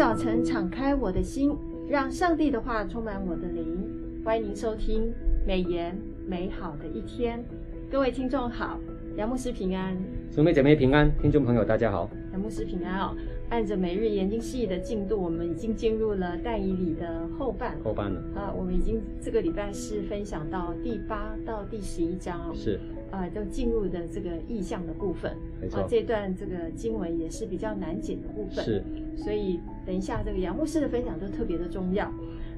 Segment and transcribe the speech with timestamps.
[0.00, 1.54] 早晨敞开我的心，
[1.86, 3.86] 让上帝的话充满我的灵。
[4.24, 5.12] 欢迎您收听
[5.46, 5.94] 美言
[6.26, 7.44] 美好的一天。
[7.90, 8.80] 各位听众好，
[9.18, 9.94] 杨牧师平安，
[10.30, 13.14] 姊妹姐妹平安，听众朋友大家好，杨牧师平安哦。
[13.50, 17.76] 按着每日研经细的进度，我们已经进入了但以理的后半。
[17.82, 22.54] 后半了啊，我们已经这个礼拜是分享到第八到第十一章哦。
[22.54, 22.78] 是
[23.10, 25.36] 啊，都进入的这个意象的部分。
[25.60, 25.80] 没错。
[25.80, 28.64] 啊，这段这个经文也是比较难解的部分。
[28.64, 28.82] 是。
[29.16, 32.08] 所以等一下这个杨牧师的分享都特别的重要。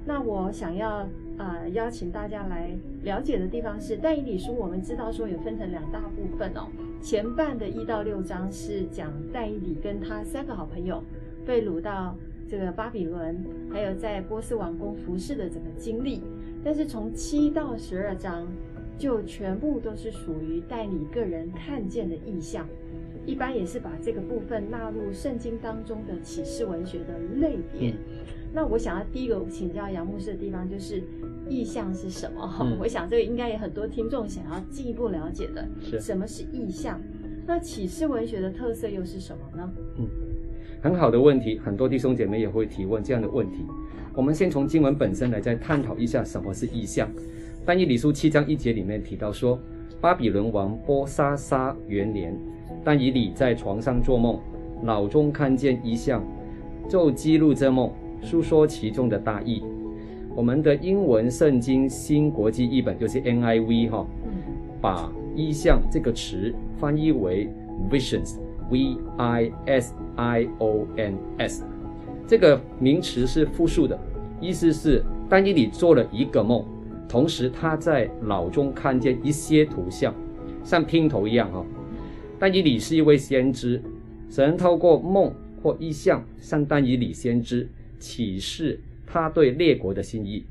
[0.05, 1.09] 那我想要
[1.39, 2.71] 呃邀请大家来
[3.03, 6.69] 了解的地方是但以理书，我们知道说有分成两大部分哦。
[7.01, 11.03] 前半的一到六章是讲但以理跟他三个好朋友
[11.45, 12.17] 被掳到
[12.49, 13.37] 这个巴比伦，
[13.73, 16.23] 还有在波斯王宫服侍的整个经历。
[16.63, 18.47] 但是从七到十二章
[18.97, 22.69] 就全部都是属于但以理个人看见的异象，
[23.27, 27.93] 一般也是把这个部分纳入圣经当中的启示文学的类别。
[28.55, 31.03] 那我想要第一个请教杨牧师的地方就是
[31.49, 32.55] 意象是什么？
[32.61, 35.67] 嗯、我想这个应该有很多听众想要进一步了解的。
[35.81, 37.01] 是什么是意象？
[37.47, 39.71] 那启示文学的特色又是什么呢？
[39.99, 40.07] 嗯，
[40.83, 43.65] 很好的问题，很多弟兄姐妹也会提问这样的问题。
[44.15, 47.09] 我们先从经文本身来再探讨一下什么是意象。
[47.65, 49.59] 但以理书七章一节里面提到说，
[50.01, 52.39] 巴比伦王波沙沙元年，
[52.85, 54.39] 但以理在床上做梦，
[54.83, 56.23] 脑中看见异象，
[56.89, 57.91] 就记录这梦。
[58.23, 59.62] 述说其中的大意。
[60.34, 64.06] 我们的英文圣经新国际译本就是 NIV 哈，
[64.81, 67.48] 把意象这个词翻译为
[67.91, 71.65] visions，V I S I O N S。
[72.26, 73.98] 这个名词是复数的，
[74.41, 76.65] 意思是但以理做了一个梦，
[77.06, 80.15] 同时他在脑中看见一些图像，
[80.65, 81.62] 像拼图一样哈。
[82.38, 83.82] 但以理是一位先知，
[84.31, 85.31] 神透过梦
[85.62, 87.69] 或意象向但以理先知。
[88.03, 90.45] 启示他对列国的心意。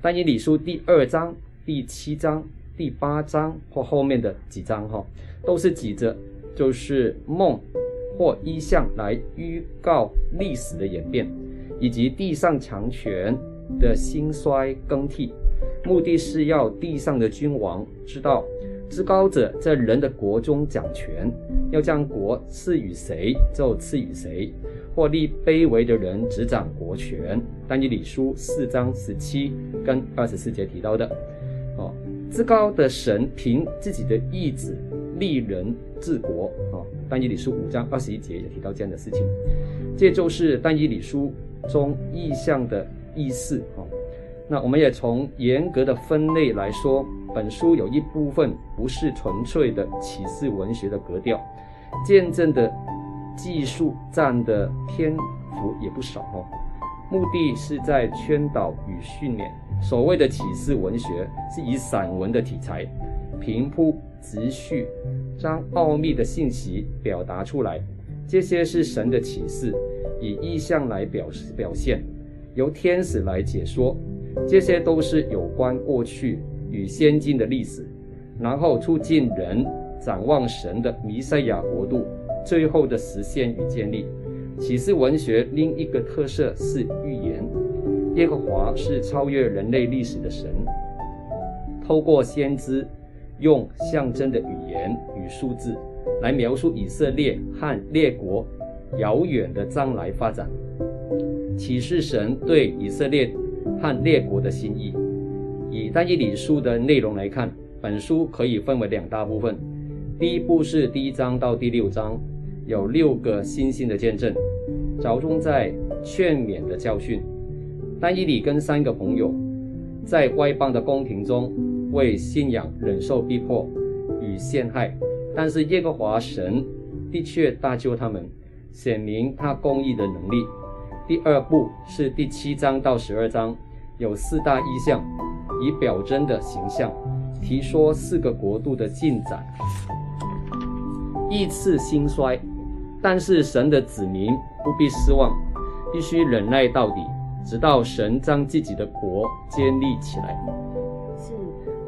[0.00, 1.36] 但以理书第二章、
[1.66, 2.42] 第七章、
[2.74, 5.04] 第八章或后面的几章哈，
[5.44, 6.16] 都是记着
[6.54, 7.60] 就是梦
[8.16, 11.30] 或异象来预告历史的演变，
[11.78, 13.36] 以及地上强权
[13.78, 15.32] 的兴衰更替，
[15.84, 18.44] 目的是要地上的君王知道
[18.88, 21.30] 至高者在人的国中掌权，
[21.72, 24.52] 要将国赐予谁就赐予谁。
[24.96, 29.52] 或立卑微的人执掌国权，但以理书四章十七
[29.84, 31.06] 跟二十四节提到的，
[31.76, 31.92] 哦，
[32.30, 34.74] 至高的神凭自己的意志
[35.18, 39.22] 立人治国，哦，但以理书五章二十一节也提到这样的事情，
[39.98, 41.30] 这就是但以理书
[41.68, 43.86] 中意象的意思，哦，
[44.48, 47.04] 那我们也从严格的分类来说，
[47.34, 51.38] 本书有一部分不是纯粹的启示文学的格调，
[52.06, 52.72] 见证的。
[53.36, 56.44] 技术占的篇幅也不少哦，
[57.10, 59.52] 目的是在圈导与训练。
[59.82, 62.86] 所谓的启示文学是以散文的题材，
[63.38, 64.86] 平铺直叙，
[65.38, 67.80] 将奥秘的信息表达出来。
[68.26, 69.74] 这些是神的启示，
[70.20, 72.02] 以意象来表示表现，
[72.54, 73.94] 由天使来解说。
[74.48, 77.86] 这些都是有关过去与先进的历史，
[78.38, 79.64] 然后促进人
[80.00, 82.06] 展望神的弥赛亚国度。
[82.46, 84.06] 最后的实现与建立，
[84.60, 87.44] 启示文学另一个特色是预言。
[88.14, 90.48] 耶和华是超越人类历史的神，
[91.84, 92.86] 透过先知
[93.40, 95.76] 用象征的语言与数字
[96.22, 98.46] 来描述以色列和列国
[98.96, 100.48] 遥远的将来发展，
[101.58, 103.34] 启示神对以色列
[103.82, 104.94] 和列国的心意。
[105.68, 107.52] 以单一理书的内容来看，
[107.82, 109.58] 本书可以分为两大部分，
[110.18, 112.18] 第一部是第一章到第六章。
[112.66, 114.34] 有六个星星的见证，
[115.00, 115.72] 着重在
[116.02, 117.22] 劝勉的教训。
[118.00, 119.32] 但以理跟三个朋友
[120.04, 121.52] 在外邦的宫廷中
[121.92, 123.68] 为信仰忍受逼迫
[124.20, 124.92] 与陷害，
[125.34, 126.64] 但是耶和华神
[127.10, 128.28] 的确搭救他们，
[128.72, 130.44] 显明他公义的能力。
[131.06, 133.56] 第二部是第七章到十二章，
[133.96, 135.04] 有四大意象，
[135.62, 136.92] 以表征的形象
[137.40, 139.46] 提说四个国度的进展，
[141.30, 142.36] 依次兴衰。
[143.02, 144.32] 但是神的子民
[144.64, 145.32] 不必失望，
[145.92, 147.00] 必须忍耐到底，
[147.44, 150.36] 直到神将自己的国建立起来。
[151.16, 151.32] 是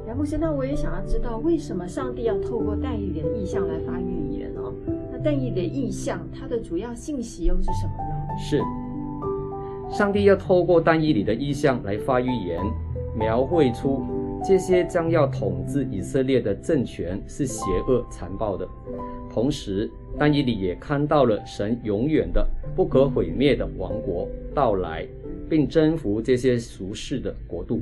[0.07, 4.73] 杨牧师，那我也想要知道，为什么上帝要透过但以理的意象来发预言哦？
[5.11, 8.39] 那但以理的意象，它的主要信息又是什么呢？
[8.39, 8.63] 是
[9.91, 12.61] 上帝要透过但以理的意象来发预言，
[13.17, 14.05] 描绘出
[14.45, 18.69] 这些将要统治以色列的政权是邪恶残暴的，
[19.33, 19.91] 同时。
[20.19, 25.07] 但以理也看到了神永远的、不可毁灭的王国到来，
[25.49, 27.81] 并征服这些俗世的国度，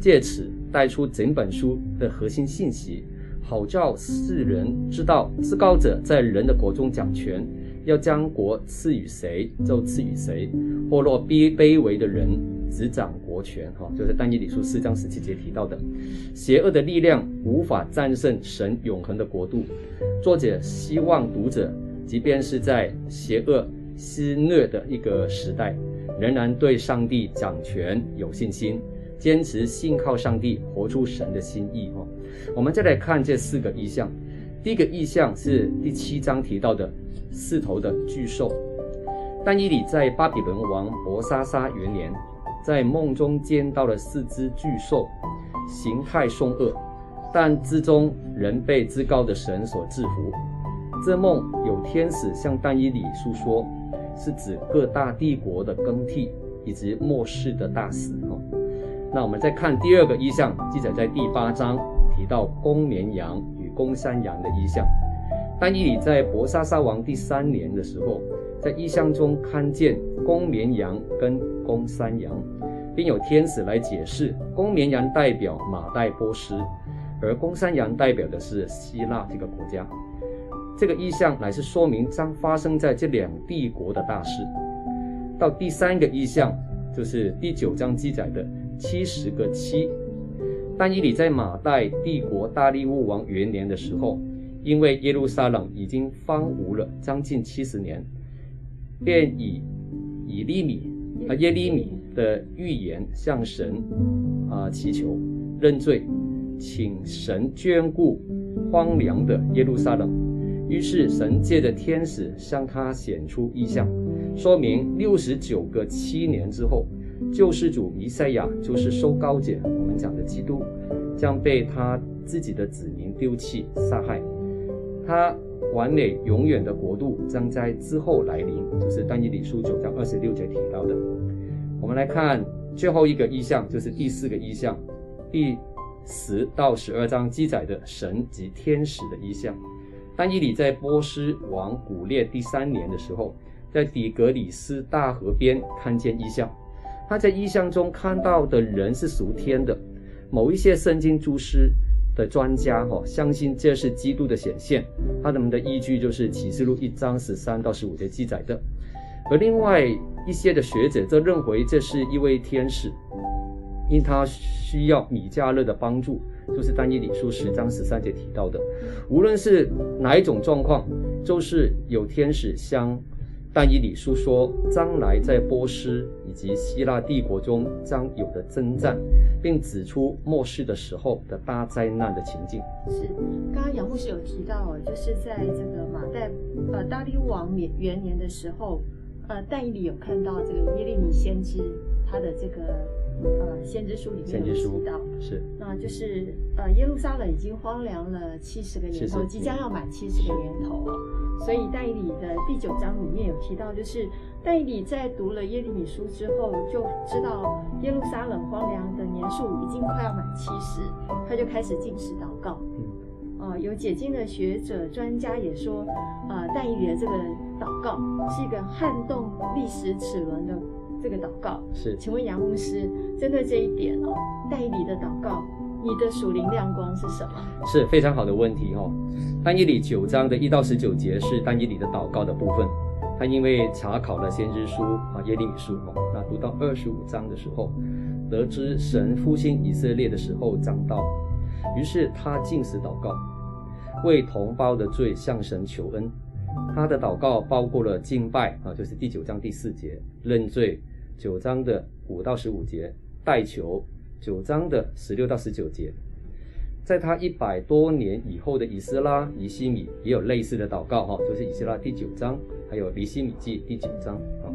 [0.00, 3.04] 借此带出整本书的核心信息，
[3.40, 7.46] 好叫世人知道至高者在人的国中掌权。
[7.84, 10.48] 要将国赐予谁就赐予谁，
[10.88, 12.28] 或若卑卑微的人
[12.72, 15.78] 执掌国权，哈，就是但以理书四章十七节提到的，
[16.34, 19.62] 邪恶的力量无法战胜神永恒的国度。
[20.22, 21.70] 作者希望读者，
[22.06, 25.76] 即便是在邪恶肆虐的一个时代，
[26.18, 28.80] 仍然对上帝掌权有信心，
[29.18, 32.06] 坚持信靠上帝，活出神的心意，哈。
[32.56, 34.10] 我们再来看这四个意象，
[34.64, 36.90] 第一个意象是第七章提到的。
[37.34, 38.54] 四头的巨兽，
[39.42, 42.12] 但以理在巴比伦王伯沙撒元年，
[42.62, 45.06] 在梦中见到了四只巨兽，
[45.68, 46.72] 形态凶恶，
[47.32, 50.08] 但之中仍被至高的神所制服。
[51.04, 53.66] 这梦有天使向但以理述说，
[54.16, 56.30] 是指各大帝国的更替
[56.64, 58.14] 以及末世的大死。
[58.28, 58.38] 哈，
[59.12, 61.76] 那我们再看第二个意象，记载在第八章，
[62.16, 64.86] 提到公绵羊与公山羊的意象。
[65.58, 68.20] 但以理在伯沙撒王第三年的时候，
[68.62, 72.32] 在异象中看见公绵羊跟公山羊，
[72.94, 76.54] 并有天使来解释，公绵羊代表马代波斯，
[77.20, 79.84] 而公山羊代表的是希腊这个国家。
[80.78, 84.46] 这个异象乃是说明将发生在这两帝国的大事。
[85.40, 86.56] 到第三个异象，
[86.94, 88.46] 就是第九章记载的
[88.78, 89.90] 七十个七。
[90.78, 94.20] 但以理在马代帝国大利乌王元年的时候。
[94.64, 98.00] 因为耶路撒冷已经荒芜了将近七十年，
[99.04, 99.62] 便以
[100.26, 100.90] 以利米
[101.28, 103.74] 啊耶利米的预言向神
[104.50, 105.18] 啊祈求
[105.60, 106.02] 认罪，
[106.58, 108.20] 请神眷顾
[108.70, 110.10] 荒凉的耶路撒冷。
[110.68, 113.86] 于是神借着天使向他显出异象，
[114.34, 116.86] 说明六十九个七年之后，
[117.30, 120.62] 救世主弥赛亚就是受膏者，我们讲的基督，
[121.14, 124.22] 将被他自己的子民丢弃杀害。
[125.04, 125.36] 他
[125.72, 130.94] 完美永远的国度将在之后来临，就是但以理书九章二十六节提到的。
[131.80, 132.44] 我们来看
[132.76, 134.78] 最后一个意象，就是第四个意象，
[135.30, 135.56] 第
[136.04, 139.56] 十到十二章记载的神及天使的意象。
[140.14, 143.34] 但以理在波斯王古列第三年的时候，
[143.70, 146.50] 在底格里斯大河边看见意象。
[147.08, 149.76] 他在意象中看到的人是属天的，
[150.30, 151.72] 某一些圣经诸师。
[152.14, 154.84] 的专家哈相信这是基督的显现，
[155.22, 158.60] 他们的依据就是启示录一章十三到十五节记载的，
[159.30, 159.84] 而另外
[160.26, 162.92] 一些的学者则认为这是一位天使，
[163.90, 168.60] 因他需要米迦勒的帮助，就是但以理书十章十三节提到的，
[169.08, 170.86] 无论是哪一种状况，
[171.24, 173.02] 就是有天使相。
[173.54, 178.98] 但以理书说，将来在波斯以及希腊帝国中将有的征战，
[179.42, 182.62] 并指出末世的时候的大灾难的情境。
[182.88, 183.08] 是，
[183.52, 186.30] 刚刚杨牧师有提到，就是在这个马代
[186.72, 188.80] 呃大利王元元年的时候，
[189.28, 191.58] 呃，但以理有看到这个耶利米先知
[192.10, 192.62] 他的这个。
[193.22, 200.94] 呃，先知书里面有提到，是，那就是呃，耶路撒冷已经荒凉了七十个年头，即将要满七十个年头了。
[201.40, 204.08] 所以但以理的第九章里面有提到，就是
[204.42, 210.80] 但以理在读了耶利米书之后，就知道耶路撒冷荒凉的年数已经快要满七十，
[211.28, 212.60] 他就开始进食祷告。
[213.38, 215.84] 呃，有解经的学者专家也说，
[216.28, 217.12] 呃，但以理的这个
[217.60, 217.98] 祷告
[218.30, 220.56] 是一个撼动历史齿轮的。
[221.02, 224.14] 这个祷告是，请问杨牧师，针对这一点哦，
[224.48, 225.42] 但以理的祷告，
[225.82, 227.66] 你的属灵亮光是什么？
[227.66, 228.90] 是非常好的问题哦。
[229.44, 232.68] 但以理九章的一到十九节是但以理的祷告的部分。
[233.18, 237.72] 他因为查考了先知书啊耶利米书哦，那读到二十五章的时候，
[238.30, 241.04] 得知神复兴以色列的时候将到，
[241.76, 243.14] 于是他进食祷告，
[244.04, 246.10] 为同胞的罪向神求恩。
[246.74, 250.80] 他的祷告包括了敬拜啊，就是第九章第四节认罪。
[251.22, 253.84] 九章的五到十五节代求，
[254.20, 255.92] 九章的十六到十九节，
[256.82, 262.36] 在他一百多年以后的以斯拉、尼西米也有类似的祷告哈，就是以斯拉第九章，
[262.68, 264.50] 还有尼西米记第九章啊。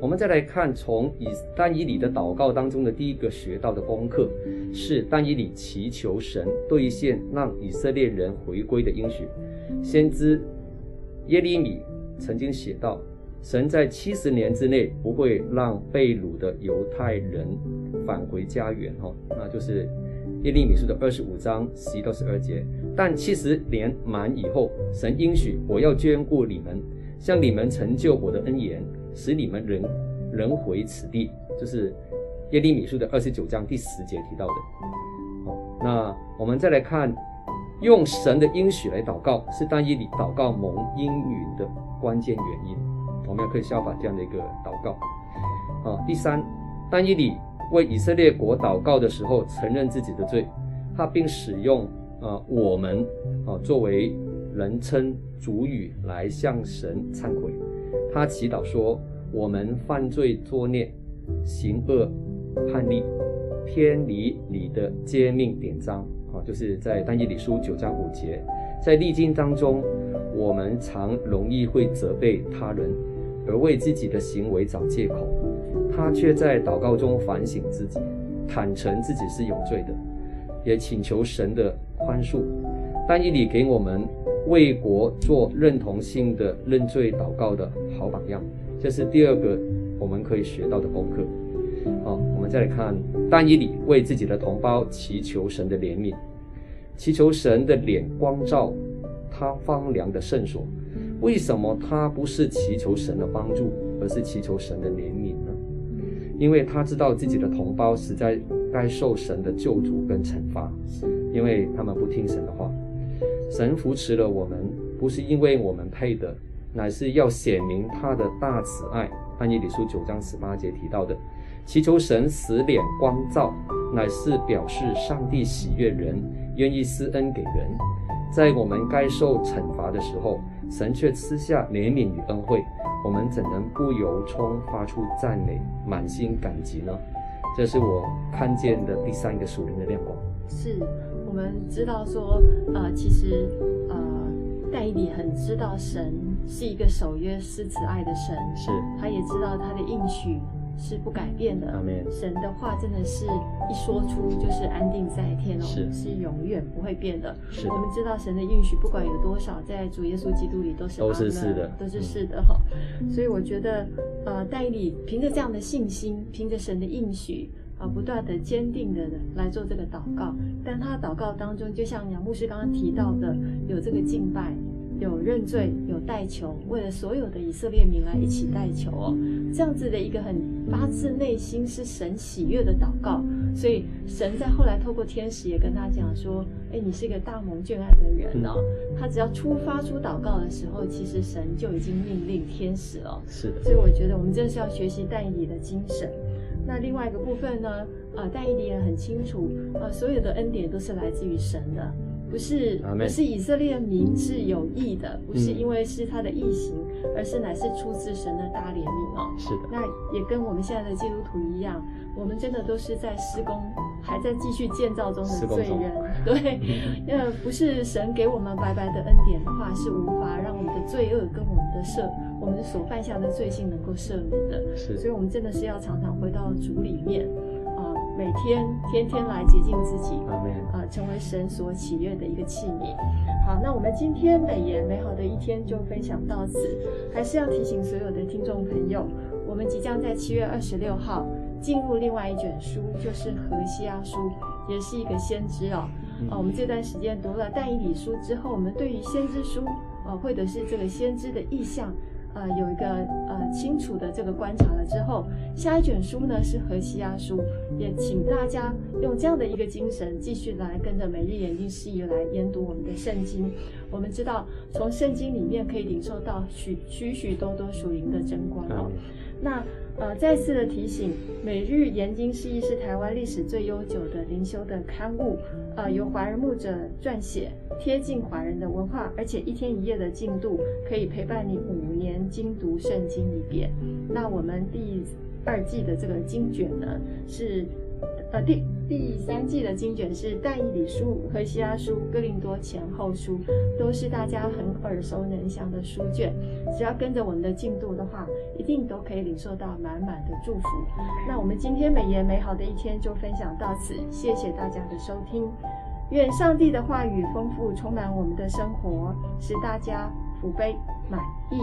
[0.00, 1.26] 我们再来看从以
[1.56, 4.30] 但以理的祷告当中的第一个学到的功课，
[4.72, 9.26] 是但以理祈求神兑现让以色列人回归的应许。
[9.82, 10.40] 先知
[11.26, 11.82] 耶利米
[12.20, 13.02] 曾经写道。
[13.40, 17.46] 神在七十年之内不会让被掳的犹太人
[18.04, 19.88] 返回家园，哈，那就是
[20.42, 22.64] 耶利米书的二十五章十一到十二节。
[22.96, 26.82] 但七十年满以后，神应许我要眷顾你们，
[27.18, 28.82] 向你们成就我的恩言，
[29.14, 29.82] 使你们人
[30.32, 31.30] 人回此地。
[31.58, 31.94] 就是
[32.50, 34.52] 耶利米书的二十九章第十节提到的。
[35.46, 37.14] 好，那我们再来看，
[37.80, 41.66] 用神的应许来祷告，是但以理祷告蒙应允的
[42.00, 42.97] 关键原因。
[43.28, 44.92] 我们要可以效法这样的一个祷告。
[45.84, 46.42] 啊，第三，
[46.90, 47.34] 但以理
[47.72, 50.46] 为以色列国祷告的时候，承认自己的罪，
[50.96, 51.84] 他并使用
[52.20, 53.06] 啊我们
[53.46, 54.16] 啊作为
[54.54, 57.52] 人称主语来向神忏悔。
[58.12, 58.98] 他祈祷说：
[59.30, 60.92] 我们犯罪作孽，
[61.44, 62.10] 行恶
[62.72, 63.04] 叛逆，
[63.66, 66.04] 偏离你的诫命典章。
[66.32, 68.44] 啊，就是在但以理书九章五节，
[68.84, 69.82] 在历经当中，
[70.34, 72.90] 我们常容易会责备他人，
[73.48, 75.26] 而为自己的行为找借口。
[75.90, 77.98] 他却在祷告中反省自己，
[78.46, 79.94] 坦诚自己是有罪的，
[80.64, 82.42] 也请求神的宽恕。
[83.08, 84.02] 但以理给我们
[84.46, 88.40] 为国做认同性的认罪祷告的好榜样，
[88.78, 89.58] 这是第二个
[89.98, 91.22] 我们可以学到的功课。
[92.04, 92.94] 好，我们再来看
[93.30, 96.14] 但以理为自己的同胞祈求神的怜悯，
[96.96, 98.72] 祈求神的脸光照
[99.30, 100.64] 他荒凉的圣所。
[101.20, 105.52] 为什么他不是祈求神的帮助，而是祈求神的怜悯呢？
[106.38, 108.38] 因为他知道自己的同胞实在
[108.72, 110.72] 该受神的救助跟惩罚，
[111.32, 112.70] 因为他们不听神的话。
[113.50, 116.36] 神扶持了我们，不是因为我们配的，
[116.72, 119.10] 乃是要显明他的大慈爱。
[119.38, 121.16] 按耶理书九章十八节提到的，
[121.64, 123.52] 祈求神使脸光照，
[123.94, 126.22] 乃是表示上帝喜悦人，
[126.56, 127.70] 愿意施恩给人。
[128.30, 132.62] 在我们该受惩罚的时候，神却赐下怜悯与恩惠。
[133.04, 136.92] 我们怎能不由衷发出赞美、满心感激呢？
[137.56, 140.16] 这是我看见的第三个属灵的亮光。
[140.48, 140.78] 是
[141.26, 142.42] 我们知道说，
[142.74, 143.48] 呃，其实，
[143.88, 143.96] 呃，
[144.72, 146.12] 但以理很知道神
[146.46, 148.70] 是一个守约施慈爱的神，是，
[149.00, 150.40] 他也知道他的应许。
[150.78, 151.66] 是不改变的。
[152.10, 157.36] 神的话真的是一说出就是安定在天哦，是，是永远不会变的。
[157.50, 162.56] 是，我们知道神的应许不管有多少，在主耶稣基督里都是都是是的，都是是的哈。
[163.10, 163.86] 所以我觉得，
[164.24, 170.34] 呃，但以理凭着这样的信心，凭着神的应许啊，不断的坚定的来做这个祷告。
[170.64, 174.54] 但他祷告当中，就像杨牧师刚刚提到的，有这个敬拜。
[175.00, 179.16] 有认罪，有代求，为了所有的以色列民来一起代求哦，
[179.54, 180.36] 这样子的一个很
[180.70, 183.22] 发自内心是神喜悦的祷告，
[183.54, 188.56] 所以神在后来透过天使也跟他讲说，哎，你是一个大蒙眷爱的人哦。
[188.98, 193.22] 他只要出发出祷告的时候，其实神就已经命令天使了。
[193.28, 196.10] 是的，所以我觉得我们真的是要学习但以理的精神。
[196.66, 197.86] 那另外一个部分呢，
[198.16, 201.94] 呃，但以理也很清楚，呃，所有的恩典都是来自于神的。
[202.30, 209.34] 不是，不是以色列民是有意的，不是因为是他的异形，嗯，而是乃是出自神的大怜悯哦。
[209.38, 209.82] 是的，那
[210.16, 211.82] 也跟我们现在的基督徒一样，
[212.16, 213.60] 我们真的都是在施工，
[214.02, 215.92] 还在继续建造中的罪人。
[216.24, 216.60] 对，
[217.08, 222.08] 呃，不是神给我们白白的恩典的话，是无法让我们的罪恶跟我们的赦，
[222.40, 224.76] 我们所犯下的罪性能够赦免的。
[224.76, 227.26] 是，所以我们真的是要常常回到主里面。
[228.18, 232.96] 每天天天来洁净自己，啊、呃，成为神所喜悦的一个器皿。
[233.46, 236.58] 好，那我们今天美言美好的一天就分享到此。
[237.14, 239.06] 还是要提醒所有的听众朋友，
[239.46, 241.24] 我们即将在七月二十六号
[241.60, 244.18] 进入另外一卷书，就是何西阿书，
[244.68, 245.88] 也是一个先知哦。
[246.28, 249.64] 啊，我们这段时间读了但以理书之后，我们对于先知书
[250.04, 251.94] 啊，或者是这个先知的意象。
[252.34, 252.86] 呃，有一个
[253.26, 255.24] 呃清楚的这个观察了之后，
[255.56, 257.42] 下一卷书呢是何西阿书，
[257.78, 263.50] 也请大家用这样的一个精神，继续来跟着每日研经释义来研读我们的圣经。
[263.90, 268.90] 我们知道，从圣经里面可以领受到许许许多多属灵的真光哦。
[269.40, 269.64] 那。
[270.00, 271.10] 呃，再次的提醒，
[271.44, 275.36] 每日研经释义是台湾历史最悠久的灵修的刊物，
[275.74, 283.72] 呃，由华人牧者撰写，贴近华人的文化，而且一天一夜的进度可以陪伴你五年精读圣经一遍。
[284.08, 284.78] 那我们第
[285.44, 287.66] 二季的这个经卷呢是。
[288.30, 293.40] 呃，第第三季的经卷是但以理书、和西阿书、哥林多前后书，
[293.78, 296.32] 都是大家很耳熟能详的书卷。
[296.76, 298.26] 只要跟着我们的进度的话，
[298.58, 300.68] 一定都可以领受到满满的祝福。
[301.26, 305.48] 那我们今天美言美好的一天就分享到此，谢谢大家的收听。
[306.10, 310.76] 愿上帝的话语丰富充满我们的生活，使大家福杯
[311.08, 311.18] 满
[311.50, 311.58] 溢。